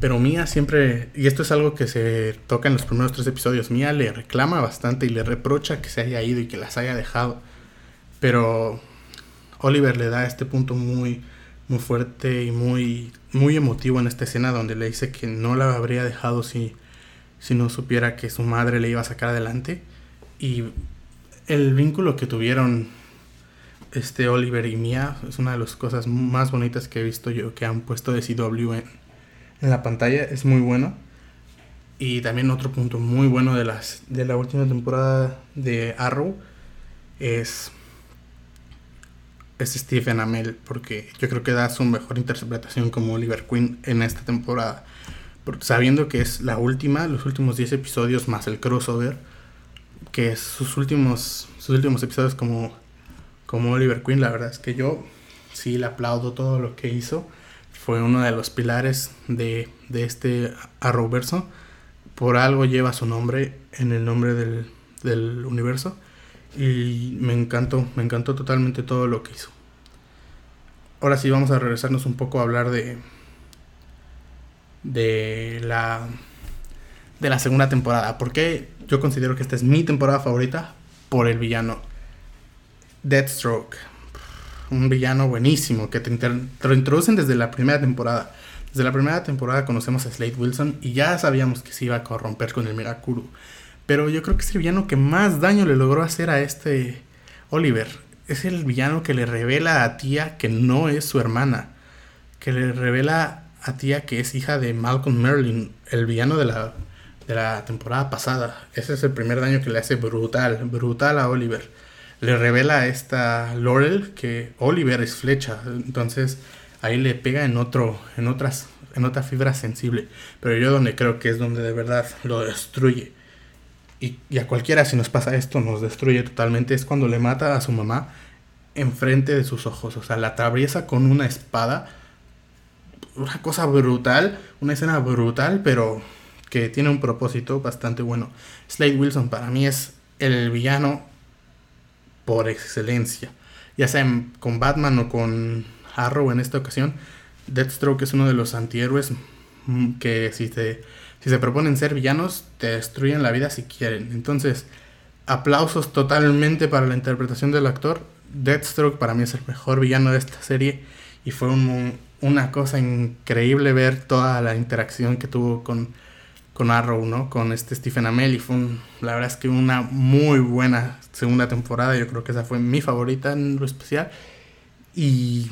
[0.00, 3.70] pero Mia siempre, y esto es algo que se toca en los primeros tres episodios,
[3.70, 6.94] Mia le reclama bastante y le reprocha que se haya ido y que las haya
[6.94, 7.40] dejado.
[8.20, 8.80] Pero
[9.58, 11.22] Oliver le da este punto muy,
[11.68, 15.74] muy fuerte y muy, muy emotivo en esta escena donde le dice que no la
[15.74, 16.74] habría dejado si,
[17.40, 19.82] si no supiera que su madre le iba a sacar adelante.
[20.38, 20.64] Y
[21.46, 22.88] el vínculo que tuvieron
[23.92, 27.54] este Oliver y Mia es una de las cosas más bonitas que he visto yo
[27.54, 29.06] que han puesto de CW en
[29.62, 30.94] en la pantalla es muy bueno.
[31.98, 36.36] Y también otro punto muy bueno de, las, de la última temporada de Arrow
[37.20, 37.72] es,
[39.58, 44.02] es Stephen Amell, porque yo creo que da su mejor interpretación como Oliver Queen en
[44.02, 44.84] esta temporada.
[45.60, 49.16] Sabiendo que es la última, los últimos 10 episodios más el crossover,
[50.12, 52.76] que es sus últimos, sus últimos episodios como,
[53.46, 55.04] como Oliver Queen, la verdad es que yo
[55.52, 57.26] sí le aplaudo todo lo que hizo
[57.86, 61.46] fue uno de los pilares de, de este Arrowverso.
[62.16, 64.66] Por algo lleva su nombre en el nombre del,
[65.04, 65.96] del universo.
[66.56, 69.50] Y me encantó, me encantó totalmente todo lo que hizo.
[71.00, 72.98] Ahora sí vamos a regresarnos un poco a hablar de
[74.82, 76.06] de la
[77.20, 78.18] de la segunda temporada.
[78.18, 80.74] Porque yo considero que esta es mi temporada favorita
[81.08, 81.80] por el villano
[83.02, 83.76] Deathstroke
[84.70, 88.34] un villano buenísimo que te, lo introducen desde la primera temporada.
[88.68, 92.04] Desde la primera temporada conocemos a Slade Wilson y ya sabíamos que se iba a
[92.04, 93.28] corromper con el Mirakuru.
[93.86, 97.02] Pero yo creo que es el villano que más daño le logró hacer a este
[97.50, 97.86] Oliver.
[98.28, 101.70] Es el villano que le revela a Tía que no es su hermana.
[102.40, 106.74] Que le revela a Tía que es hija de Malcolm Merlin, el villano de la,
[107.28, 108.66] de la temporada pasada.
[108.74, 111.70] Ese es el primer daño que le hace brutal, brutal a Oliver
[112.20, 115.60] le revela a esta Laurel que Oliver es flecha.
[115.66, 116.38] Entonces
[116.82, 120.08] ahí le pega en otro, en otras, en otra fibra sensible.
[120.40, 123.12] Pero yo donde creo que es donde de verdad lo destruye.
[124.00, 126.74] Y, a cualquiera si nos pasa esto nos destruye totalmente.
[126.74, 128.08] Es cuando le mata a su mamá
[128.74, 129.96] enfrente de sus ojos.
[129.96, 131.88] O sea, la atraviesa con una espada.
[133.16, 136.02] una cosa brutal, una escena brutal, pero
[136.50, 138.30] que tiene un propósito bastante bueno.
[138.68, 141.02] Slade Wilson para mí es el villano
[142.24, 143.30] por excelencia.
[143.76, 144.06] Ya sea
[144.40, 146.94] con Batman o con Arrow en esta ocasión,
[147.46, 149.12] Deathstroke es uno de los antihéroes
[149.66, 150.82] mm, que si, te,
[151.20, 154.10] si se proponen ser villanos, te destruyen la vida si quieren.
[154.12, 154.66] Entonces,
[155.26, 158.00] aplausos totalmente para la interpretación del actor.
[158.32, 160.84] Deathstroke para mí es el mejor villano de esta serie
[161.24, 161.48] y fue
[162.20, 165.88] una cosa increíble ver toda la interacción que tuvo con
[166.56, 167.28] con Arrow, ¿no?
[167.28, 168.56] Con este Stephen Amell y fue
[169.02, 172.80] la verdad es que una muy buena segunda temporada, yo creo que esa fue mi
[172.80, 174.10] favorita en lo especial
[174.94, 175.48] y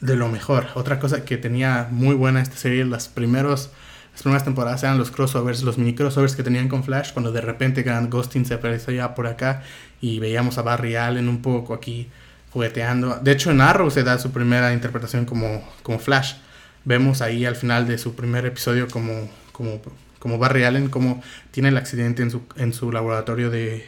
[0.00, 0.66] de lo mejor.
[0.74, 3.70] Otra cosa que tenía muy buena esta serie, las primeros
[4.12, 7.40] las primeras temporadas eran los crossovers, los mini crossovers que tenían con Flash, cuando de
[7.40, 9.62] repente Grant Ghosting se apareció ya por acá
[10.00, 12.08] y veíamos a Barry Allen un poco aquí
[12.50, 13.18] jugueteando.
[13.22, 16.34] De hecho, en Arrow se da su primera interpretación como, como Flash.
[16.84, 19.80] Vemos ahí al final de su primer episodio como como,
[20.18, 23.86] como Barry Allen, como tiene el accidente en su, en su laboratorio de,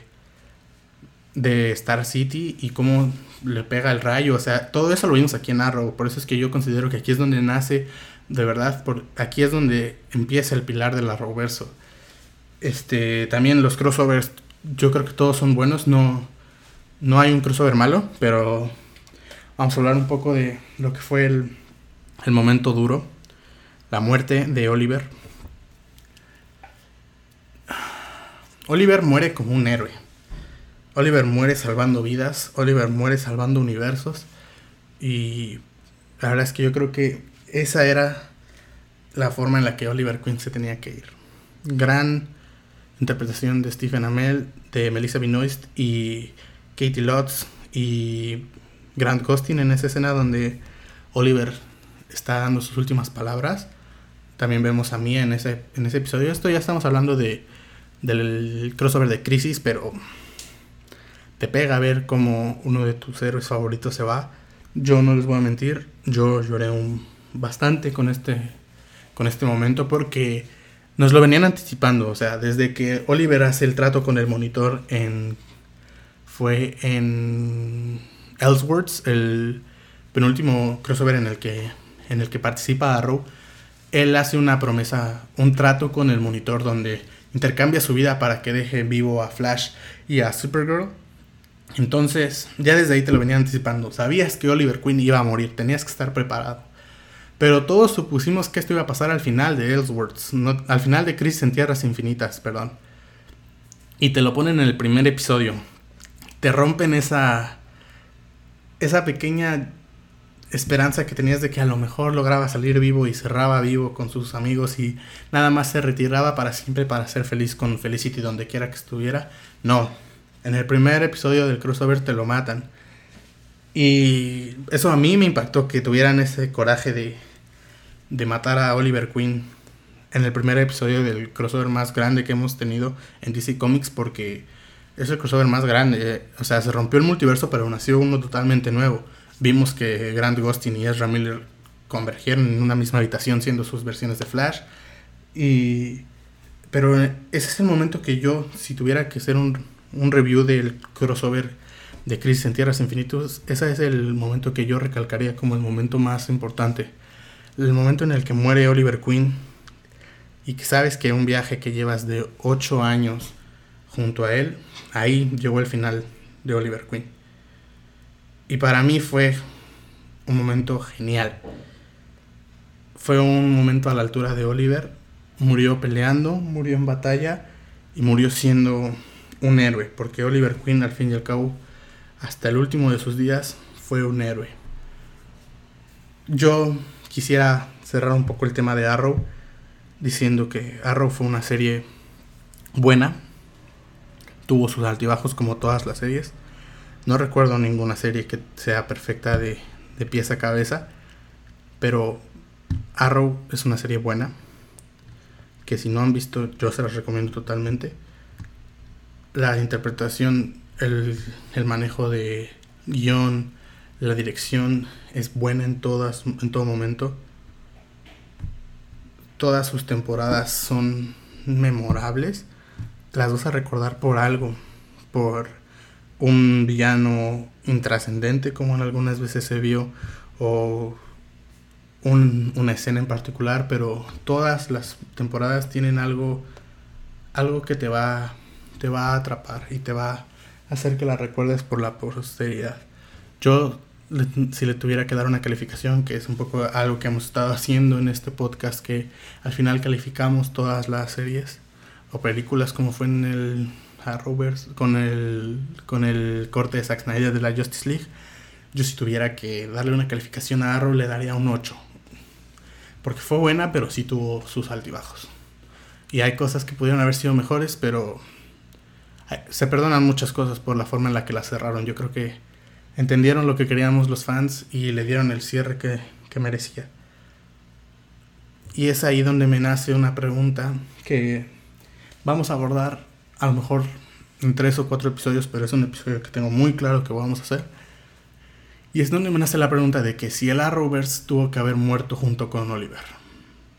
[1.35, 3.13] de Star City y cómo
[3.45, 4.35] le pega el rayo.
[4.35, 5.97] O sea, todo eso lo vimos aquí en Arrow.
[5.97, 7.89] Por eso es que yo considero que aquí es donde nace,
[8.35, 11.73] de verdad, por, aquí es donde empieza el pilar del Arrowverso.
[12.61, 14.33] Este, también los crossovers,
[14.77, 15.87] yo creo que todos son buenos.
[15.87, 16.27] No,
[17.01, 18.71] no hay un crossover malo, pero
[19.57, 21.57] vamos a hablar un poco de lo que fue el,
[22.27, 23.07] el momento duro.
[23.91, 25.05] La muerte de Oliver
[28.67, 29.91] Oliver muere como un héroe.
[30.95, 34.25] Oliver muere salvando vidas, Oliver muere salvando universos.
[35.01, 35.59] Y
[36.21, 37.23] la verdad es que yo creo que
[37.55, 38.31] esa era
[39.15, 41.05] la forma en la que Oliver Queen se tenía que ir.
[41.65, 42.27] Gran
[43.01, 46.33] interpretación de Stephen Amell, de Melissa Benoist y
[46.73, 48.47] Katie Lotz y
[48.97, 50.61] Grant Costin en esa escena donde
[51.13, 51.53] Oliver
[52.11, 53.69] está dando sus últimas palabras.
[54.37, 56.33] También vemos a Mia en ese, en ese episodio.
[56.33, 57.47] Esto ya estamos hablando de
[58.03, 59.93] del crossover de Crisis, pero
[61.39, 64.33] te pega ver cómo uno de tus héroes favoritos se va.
[64.75, 68.41] Yo no les voy a mentir, yo lloré un, bastante con este,
[69.13, 70.47] con este momento porque
[70.97, 74.83] nos lo venían anticipando, o sea, desde que Oliver hace el trato con el monitor
[74.89, 75.37] en
[76.25, 78.01] fue en
[78.41, 79.63] Ellsworth, el
[80.13, 81.71] penúltimo crossover en el que
[82.09, 83.25] en el que participa Arrow,
[83.93, 88.53] él hace una promesa, un trato con el monitor donde intercambia su vida para que
[88.53, 89.71] deje vivo a Flash
[90.09, 90.89] y a Supergirl.
[91.77, 93.91] Entonces, ya desde ahí te lo venía anticipando.
[93.91, 96.63] Sabías que Oliver Queen iba a morir, tenías que estar preparado.
[97.39, 100.19] Pero todos supusimos que esto iba a pasar al final de Ellsworth,
[100.69, 102.73] al final de Crisis en Tierras Infinitas, perdón.
[103.99, 105.55] Y te lo ponen en el primer episodio.
[106.41, 107.59] Te rompen esa
[108.81, 109.71] esa pequeña
[110.51, 114.11] esperanza que tenías de que a lo mejor lograba salir vivo y cerraba vivo con
[114.11, 114.97] sus amigos y
[115.33, 119.31] nada más se retiraba para siempre para ser feliz con Felicity donde quiera que estuviera.
[119.63, 119.91] No,
[120.45, 122.71] en el primer episodio del crossover te lo matan.
[123.75, 127.17] Y eso a mí me impactó que tuvieran ese coraje de,
[128.11, 129.45] de matar a Oliver Queen
[130.13, 134.45] en el primer episodio del crossover más grande que hemos tenido en DC Comics porque
[134.97, 136.23] es el crossover más grande.
[136.39, 139.05] O sea, se rompió el multiverso pero nació uno totalmente nuevo
[139.41, 141.43] Vimos que Grant Gustin y Ezra Miller
[141.89, 144.61] convergieron en una misma habitación siendo sus versiones de Flash.
[145.35, 146.03] Y,
[146.71, 149.59] pero ese es el momento que yo, si tuviera que hacer un,
[149.93, 151.51] un review del crossover
[152.05, 155.99] de Crisis en Tierras Infinitas, ese es el momento que yo recalcaría como el momento
[155.99, 156.91] más importante.
[157.57, 159.33] El momento en el que muere Oliver Queen
[160.45, 163.33] y que sabes que un viaje que llevas de 8 años
[163.89, 164.59] junto a él,
[164.93, 166.05] ahí llegó el final
[166.43, 167.07] de Oliver Queen.
[168.49, 169.37] Y para mí fue
[170.27, 171.39] un momento genial.
[172.97, 174.93] Fue un momento a la altura de Oliver.
[175.39, 177.47] Murió peleando, murió en batalla
[177.95, 178.95] y murió siendo
[179.41, 179.87] un héroe.
[179.87, 181.55] Porque Oliver Queen al fin y al cabo,
[182.25, 184.49] hasta el último de sus días, fue un héroe.
[186.27, 186.77] Yo
[187.09, 189.25] quisiera cerrar un poco el tema de Arrow
[190.01, 191.85] diciendo que Arrow fue una serie
[192.75, 193.17] buena.
[194.47, 196.33] Tuvo sus altibajos como todas las series
[197.07, 199.59] no recuerdo ninguna serie que sea perfecta de,
[199.99, 200.89] de pies a cabeza,
[201.79, 202.19] pero
[202.97, 204.31] Arrow es una serie buena,
[205.67, 207.93] que si no han visto yo se las recomiendo totalmente.
[209.35, 211.19] La interpretación, el,
[211.55, 212.51] el manejo de
[212.87, 213.53] guion,
[214.01, 217.17] la dirección es buena en, todas, en todo momento.
[219.37, 221.15] Todas sus temporadas son
[221.47, 222.45] memorables.
[223.13, 224.55] Las vas a recordar por algo,
[225.13, 225.49] por
[226.19, 229.89] un villano intrascendente como en algunas veces se vio
[230.39, 230.97] o
[232.03, 236.45] una escena en particular, pero todas las temporadas tienen algo,
[237.33, 238.35] algo que te va,
[238.79, 240.27] te va a atrapar y te va
[240.71, 242.77] hacer que la recuerdes por la posteridad.
[243.41, 243.81] Yo,
[244.53, 247.53] si le tuviera que dar una calificación, que es un poco algo que hemos estado
[247.53, 249.09] haciendo en este podcast, que
[249.43, 251.61] al final calificamos todas las series
[252.13, 253.69] o películas como fue en el
[254.05, 258.07] Arrowverse, con el, con el corte de Zack Snyder de la Justice League,
[258.75, 261.77] yo si tuviera que darle una calificación a Arrow le daría un 8.
[263.03, 265.29] Porque fue buena, pero sí tuvo sus altibajos.
[266.11, 268.21] Y hay cosas que pudieron haber sido mejores, pero
[269.49, 271.87] se perdonan muchas cosas por la forma en la que la cerraron.
[271.87, 272.37] Yo creo que
[272.97, 276.01] entendieron lo que queríamos los fans y le dieron el cierre que,
[276.31, 276.89] que merecía.
[278.75, 281.47] Y es ahí donde me nace una pregunta que
[282.25, 283.05] vamos a abordar
[283.39, 283.85] a lo mejor
[284.43, 287.41] en tres o cuatro episodios, pero es un episodio que tengo muy claro que vamos
[287.41, 287.65] a hacer.
[288.93, 291.77] Y es donde me nace la pregunta de que si el Arrowverse tuvo que haber
[291.77, 293.01] muerto junto con Oliver.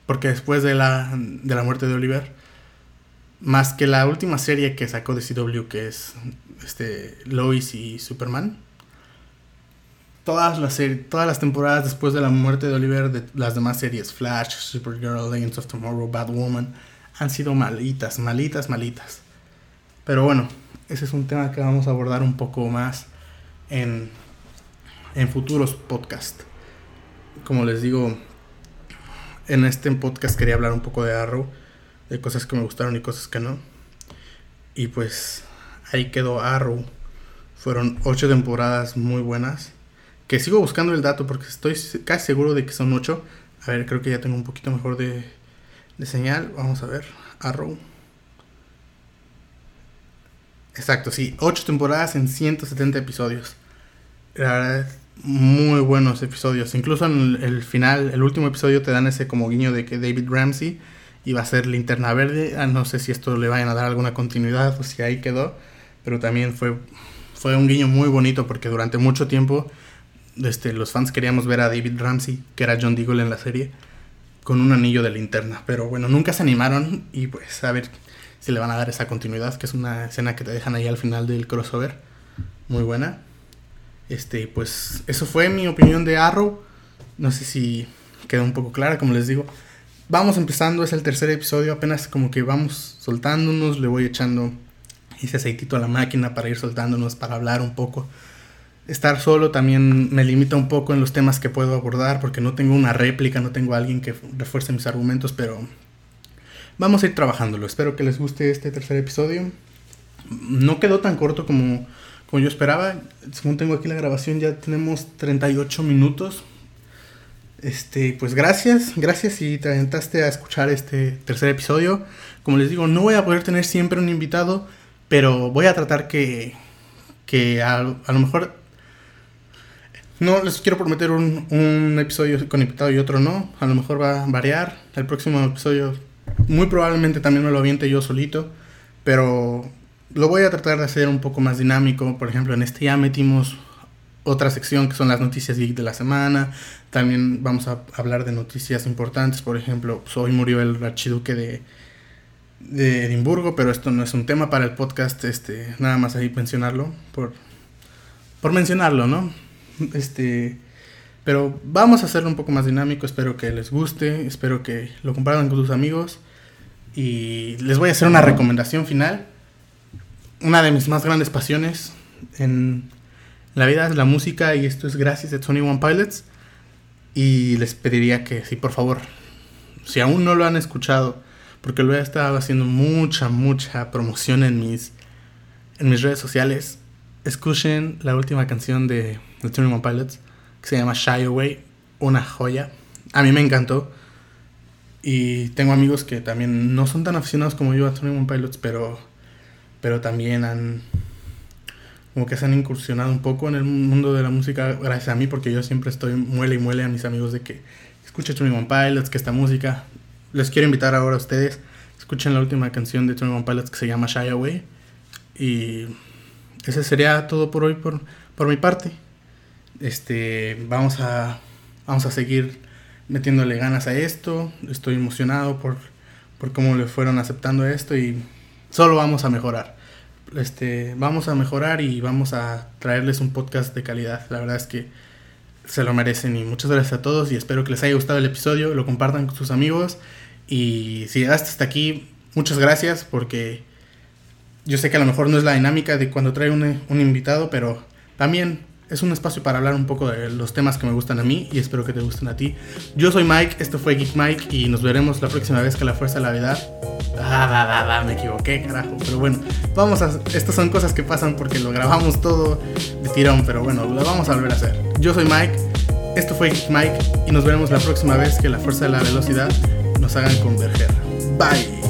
[0.05, 2.33] Porque después de la, de la muerte de Oliver,
[3.41, 6.13] más que la última serie que sacó de CW, que es
[6.63, 8.57] este, Lois y Superman,
[10.23, 10.79] todas las,
[11.09, 15.31] todas las temporadas después de la muerte de Oliver, de las demás series, Flash, Supergirl,
[15.31, 16.73] Legends of Tomorrow, Batwoman,
[17.17, 19.21] han sido malitas, malitas, malitas.
[20.03, 20.47] Pero bueno,
[20.89, 23.07] ese es un tema que vamos a abordar un poco más
[23.69, 24.09] en
[25.15, 26.45] en futuros podcasts.
[27.43, 28.17] Como les digo,
[29.47, 31.47] en este podcast quería hablar un poco de Arrow,
[32.09, 33.57] de cosas que me gustaron y cosas que no.
[34.75, 35.43] Y pues
[35.91, 36.85] ahí quedó Arrow.
[37.57, 39.71] Fueron ocho temporadas muy buenas.
[40.27, 43.23] Que sigo buscando el dato porque estoy casi seguro de que son ocho.
[43.65, 45.25] A ver, creo que ya tengo un poquito mejor de,
[45.97, 46.51] de señal.
[46.55, 47.05] Vamos a ver.
[47.39, 47.77] Arrow.
[50.75, 51.35] Exacto, sí.
[51.39, 53.55] Ocho temporadas en 170 episodios.
[54.35, 54.89] La verdad
[55.23, 56.75] muy buenos episodios.
[56.75, 60.27] Incluso en el final, el último episodio te dan ese como guiño de que David
[60.29, 60.79] Ramsey
[61.25, 62.55] iba a ser linterna verde.
[62.57, 65.55] Ah, no sé si esto le vayan a dar alguna continuidad o si ahí quedó.
[66.03, 66.77] Pero también fue,
[67.33, 69.69] fue un guiño muy bonito porque durante mucho tiempo
[70.43, 73.71] este, los fans queríamos ver a David Ramsey, que era John Deagle en la serie,
[74.43, 75.63] con un anillo de linterna.
[75.65, 77.89] Pero bueno, nunca se animaron y pues a ver
[78.39, 80.87] si le van a dar esa continuidad, que es una escena que te dejan ahí
[80.87, 81.95] al final del crossover.
[82.67, 83.19] Muy buena.
[84.09, 86.61] Este, pues eso fue mi opinión de Arrow.
[87.17, 87.87] No sé si
[88.27, 89.45] quedó un poco clara, como les digo.
[90.07, 94.53] Vamos empezando, es el tercer episodio, apenas como que vamos soltándonos, le voy echando
[95.21, 98.07] ese aceitito a la máquina para ir soltándonos, para hablar un poco.
[98.87, 102.53] Estar solo también me limita un poco en los temas que puedo abordar porque no
[102.53, 105.59] tengo una réplica, no tengo alguien que refuerce mis argumentos, pero
[106.77, 107.65] vamos a ir trabajándolo.
[107.65, 109.51] Espero que les guste este tercer episodio.
[110.29, 111.87] No quedó tan corto como
[112.29, 112.95] como yo esperaba.
[113.31, 116.43] Según tengo aquí la grabación, ya tenemos 38 minutos.
[117.65, 122.05] Este, pues gracias, gracias si te aventaste a escuchar este tercer episodio.
[122.43, 124.67] Como les digo, no voy a poder tener siempre un invitado,
[125.07, 126.53] pero voy a tratar que,
[127.25, 128.53] que a, lo mejor
[130.19, 133.51] no les quiero prometer un, un, episodio con invitado y otro no.
[133.59, 134.77] A lo mejor va a variar.
[134.95, 135.95] El próximo episodio
[136.47, 138.51] muy probablemente también me lo aviente yo solito.
[139.03, 139.67] Pero
[140.13, 142.19] lo voy a tratar de hacer un poco más dinámico.
[142.19, 143.57] Por ejemplo, en este ya metimos
[144.25, 146.51] otra sección que son las noticias geek de la semana.
[146.89, 149.41] También vamos a hablar de noticias importantes.
[149.41, 151.61] Por ejemplo, pues, hoy murió el archiduque de,
[152.59, 155.23] de Edimburgo, pero esto no es un tema para el podcast.
[155.23, 157.33] Este, nada más ahí mencionarlo por,
[158.41, 159.31] por mencionarlo, ¿no?
[159.93, 160.57] Este,
[161.23, 163.05] pero vamos a hacerlo un poco más dinámico.
[163.05, 164.27] Espero que les guste.
[164.27, 166.19] Espero que lo compartan con sus amigos.
[166.95, 169.27] Y les voy a hacer una recomendación final
[170.41, 171.93] una de mis más grandes pasiones
[172.37, 172.89] en
[173.55, 176.25] la vida es la música y esto es gracias a Tony One Pilots.
[177.13, 178.99] Y les pediría que, si por favor,
[179.85, 181.23] si aún no lo han escuchado,
[181.61, 184.91] porque lo he estado haciendo mucha, mucha promoción en mis,
[185.79, 186.79] en mis redes sociales,
[187.23, 190.19] escuchen la última canción de, de Tony One Pilots,
[190.61, 191.63] que se llama Shy Away,
[191.99, 192.69] una joya.
[193.13, 193.91] A mí me encantó.
[195.01, 198.57] Y tengo amigos que también no son tan aficionados como yo a Tony One Pilots,
[198.57, 198.99] pero
[199.85, 200.81] pero también han
[202.15, 205.15] como que se han incursionado un poco en el mundo de la música gracias a
[205.15, 207.61] mí porque yo siempre estoy muele y muele a mis amigos de que
[208.05, 209.83] escuchen Tony One Pilots, que esta música
[210.33, 211.59] les quiero invitar ahora a ustedes
[211.99, 214.63] escuchen la última canción de Tony One Pilots que se llama Shy Away
[215.37, 215.87] y
[216.65, 218.01] ese sería todo por hoy por,
[218.35, 218.91] por mi parte.
[219.79, 221.39] Este vamos a
[221.85, 222.59] vamos a seguir
[223.07, 224.51] metiéndole ganas a esto.
[224.69, 225.77] Estoy emocionado por
[226.39, 228.21] por cómo le fueron aceptando esto y
[228.69, 229.74] solo vamos a mejorar.
[230.35, 234.25] Este, vamos a mejorar y vamos a traerles un podcast de calidad.
[234.29, 234.87] La verdad es que
[235.65, 238.25] se lo merecen y muchas gracias a todos y espero que les haya gustado el
[238.25, 239.97] episodio, lo compartan con sus amigos
[240.47, 243.63] y si llegaste hasta aquí, muchas gracias porque
[244.65, 247.01] yo sé que a lo mejor no es la dinámica de cuando trae un, un
[247.01, 247.83] invitado, pero
[248.17, 248.59] también
[248.95, 251.49] es un espacio para hablar un poco de los temas que me gustan a mí
[251.51, 252.55] y espero que te gusten a ti.
[252.95, 255.93] Yo soy Mike, esto fue Geek Mike y nos veremos la próxima vez que la
[255.93, 256.57] fuerza de la verdad.
[257.19, 258.95] Ah, va, va, va, me equivoqué, carajo.
[258.99, 259.39] Pero bueno,
[259.75, 260.19] vamos a.
[260.33, 262.59] Estas son cosas que pasan porque lo grabamos todo
[263.03, 264.81] de tirón, pero bueno, lo vamos a volver a hacer.
[264.99, 265.57] Yo soy Mike,
[266.15, 268.99] esto fue Geek Mike y nos veremos la próxima vez que la fuerza de la
[269.03, 269.49] velocidad
[269.99, 270.91] nos hagan converger.
[271.37, 271.84] Bye.